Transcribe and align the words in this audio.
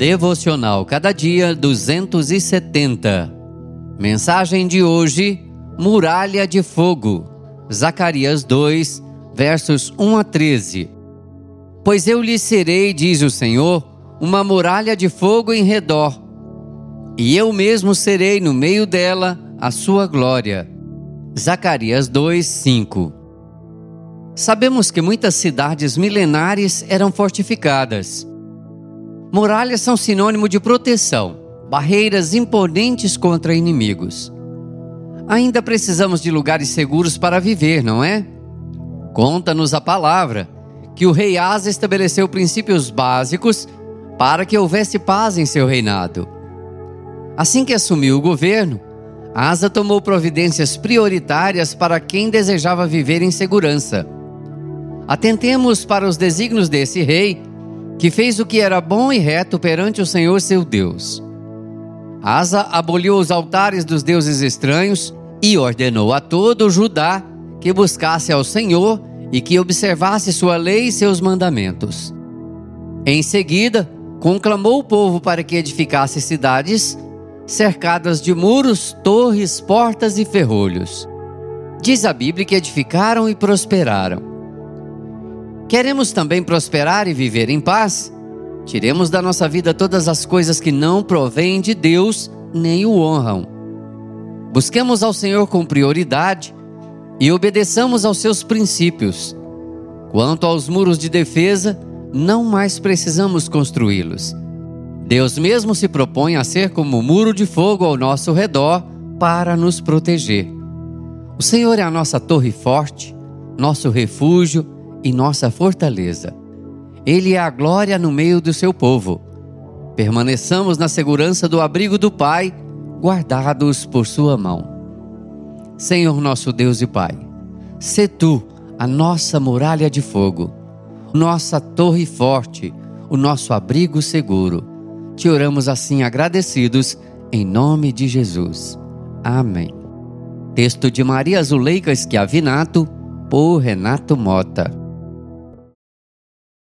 Devocional 0.00 0.86
Cada 0.86 1.12
Dia 1.12 1.54
270. 1.54 3.30
Mensagem 3.98 4.66
de 4.66 4.82
hoje: 4.82 5.38
Muralha 5.78 6.48
de 6.48 6.62
Fogo. 6.62 7.28
Zacarias 7.70 8.42
2, 8.42 9.02
versos 9.34 9.92
1 9.98 10.16
a 10.16 10.24
13. 10.24 10.90
Pois 11.84 12.08
eu 12.08 12.22
lhe 12.22 12.38
serei, 12.38 12.94
diz 12.94 13.20
o 13.20 13.28
Senhor, 13.28 13.86
uma 14.18 14.42
muralha 14.42 14.96
de 14.96 15.10
fogo 15.10 15.52
em 15.52 15.64
redor, 15.64 16.18
e 17.18 17.36
eu 17.36 17.52
mesmo 17.52 17.94
serei 17.94 18.40
no 18.40 18.54
meio 18.54 18.86
dela 18.86 19.38
a 19.58 19.70
sua 19.70 20.06
glória. 20.06 20.66
Zacarias 21.38 22.08
2, 22.08 22.46
5. 22.46 23.12
Sabemos 24.34 24.90
que 24.90 25.02
muitas 25.02 25.34
cidades 25.34 25.98
milenares 25.98 26.86
eram 26.88 27.12
fortificadas. 27.12 28.29
Muralhas 29.32 29.80
são 29.80 29.96
sinônimo 29.96 30.48
de 30.48 30.58
proteção, 30.58 31.36
barreiras 31.70 32.34
imponentes 32.34 33.16
contra 33.16 33.54
inimigos. 33.54 34.32
Ainda 35.28 35.62
precisamos 35.62 36.20
de 36.20 36.30
lugares 36.30 36.70
seguros 36.70 37.16
para 37.16 37.38
viver, 37.38 37.84
não 37.84 38.02
é? 38.02 38.26
Conta-nos 39.14 39.72
a 39.72 39.80
palavra 39.80 40.48
que 40.96 41.06
o 41.06 41.12
rei 41.12 41.38
Asa 41.38 41.70
estabeleceu 41.70 42.28
princípios 42.28 42.90
básicos 42.90 43.68
para 44.18 44.44
que 44.44 44.58
houvesse 44.58 44.98
paz 44.98 45.38
em 45.38 45.46
seu 45.46 45.66
reinado. 45.66 46.28
Assim 47.36 47.64
que 47.64 47.72
assumiu 47.72 48.18
o 48.18 48.20
governo, 48.20 48.80
Asa 49.32 49.70
tomou 49.70 50.02
providências 50.02 50.76
prioritárias 50.76 51.72
para 51.72 52.00
quem 52.00 52.28
desejava 52.28 52.86
viver 52.86 53.22
em 53.22 53.30
segurança. 53.30 54.04
Atentemos 55.06 55.84
para 55.84 56.06
os 56.06 56.16
desígnios 56.16 56.68
desse 56.68 57.02
rei, 57.02 57.40
que 58.00 58.10
fez 58.10 58.40
o 58.40 58.46
que 58.46 58.60
era 58.60 58.80
bom 58.80 59.12
e 59.12 59.18
reto 59.18 59.58
perante 59.58 60.00
o 60.00 60.06
Senhor 60.06 60.40
seu 60.40 60.64
Deus. 60.64 61.22
Asa 62.22 62.62
aboliu 62.62 63.14
os 63.16 63.30
altares 63.30 63.84
dos 63.84 64.02
deuses 64.02 64.40
estranhos 64.40 65.14
e 65.42 65.58
ordenou 65.58 66.10
a 66.14 66.18
todo 66.18 66.66
o 66.66 66.70
Judá 66.70 67.22
que 67.60 67.74
buscasse 67.74 68.32
ao 68.32 68.42
Senhor 68.42 68.98
e 69.30 69.42
que 69.42 69.60
observasse 69.60 70.32
sua 70.32 70.56
lei 70.56 70.86
e 70.86 70.92
seus 70.92 71.20
mandamentos. 71.20 72.14
Em 73.04 73.22
seguida, 73.22 73.86
conclamou 74.18 74.78
o 74.78 74.84
povo 74.84 75.20
para 75.20 75.44
que 75.44 75.56
edificasse 75.56 76.22
cidades 76.22 76.98
cercadas 77.46 78.22
de 78.22 78.34
muros, 78.34 78.96
torres, 79.04 79.60
portas 79.60 80.16
e 80.16 80.24
ferrolhos. 80.24 81.06
Diz 81.82 82.06
a 82.06 82.14
Bíblia 82.14 82.46
que 82.46 82.54
edificaram 82.54 83.28
e 83.28 83.34
prosperaram. 83.34 84.29
Queremos 85.70 86.10
também 86.10 86.42
prosperar 86.42 87.06
e 87.06 87.14
viver 87.14 87.48
em 87.48 87.60
paz? 87.60 88.12
Tiremos 88.66 89.08
da 89.08 89.22
nossa 89.22 89.48
vida 89.48 89.72
todas 89.72 90.08
as 90.08 90.26
coisas 90.26 90.58
que 90.58 90.72
não 90.72 91.00
provêm 91.00 91.60
de 91.60 91.74
Deus 91.74 92.28
nem 92.52 92.84
o 92.84 92.98
honram. 92.98 93.46
Busquemos 94.52 95.04
ao 95.04 95.12
Senhor 95.12 95.46
com 95.46 95.64
prioridade 95.64 96.52
e 97.20 97.30
obedeçamos 97.30 98.04
aos 98.04 98.18
seus 98.18 98.42
princípios. 98.42 99.36
Quanto 100.10 100.44
aos 100.44 100.68
muros 100.68 100.98
de 100.98 101.08
defesa, 101.08 101.78
não 102.12 102.42
mais 102.42 102.80
precisamos 102.80 103.48
construí-los. 103.48 104.34
Deus 105.06 105.38
mesmo 105.38 105.72
se 105.72 105.86
propõe 105.86 106.34
a 106.34 106.42
ser 106.42 106.70
como 106.70 106.98
um 106.98 107.02
muro 107.02 107.32
de 107.32 107.46
fogo 107.46 107.84
ao 107.84 107.96
nosso 107.96 108.32
redor 108.32 108.82
para 109.20 109.56
nos 109.56 109.80
proteger. 109.80 110.48
O 111.38 111.42
Senhor 111.44 111.78
é 111.78 111.82
a 111.82 111.90
nossa 111.92 112.18
torre 112.18 112.50
forte, 112.50 113.14
nosso 113.56 113.88
refúgio 113.88 114.79
e 115.02 115.12
nossa 115.12 115.50
fortaleza. 115.50 116.34
Ele 117.04 117.34
é 117.34 117.38
a 117.38 117.50
glória 117.50 117.98
no 117.98 118.12
meio 118.12 118.40
do 118.40 118.52
seu 118.52 118.74
povo. 118.74 119.20
Permaneçamos 119.96 120.78
na 120.78 120.88
segurança 120.88 121.48
do 121.48 121.60
abrigo 121.60 121.98
do 121.98 122.10
Pai, 122.10 122.54
guardados 123.00 123.86
por 123.86 124.06
sua 124.06 124.36
mão. 124.36 124.68
Senhor 125.76 126.20
nosso 126.20 126.52
Deus 126.52 126.82
e 126.82 126.86
Pai, 126.86 127.18
sê 127.78 128.06
tu 128.06 128.42
a 128.78 128.86
nossa 128.86 129.40
muralha 129.40 129.90
de 129.90 130.02
fogo, 130.02 130.50
nossa 131.12 131.60
torre 131.60 132.04
forte, 132.06 132.72
o 133.08 133.16
nosso 133.16 133.52
abrigo 133.52 134.00
seguro. 134.00 134.62
Te 135.16 135.28
oramos 135.28 135.68
assim 135.68 136.02
agradecidos, 136.02 136.96
em 137.32 137.44
nome 137.44 137.92
de 137.92 138.08
Jesus. 138.08 138.78
Amém. 139.24 139.74
Texto 140.54 140.90
de 140.90 141.02
Maria 141.04 141.42
Zuleika 141.42 141.94
Schiavinato, 141.94 142.86
por 143.28 143.58
Renato 143.58 144.16
Mota. 144.16 144.79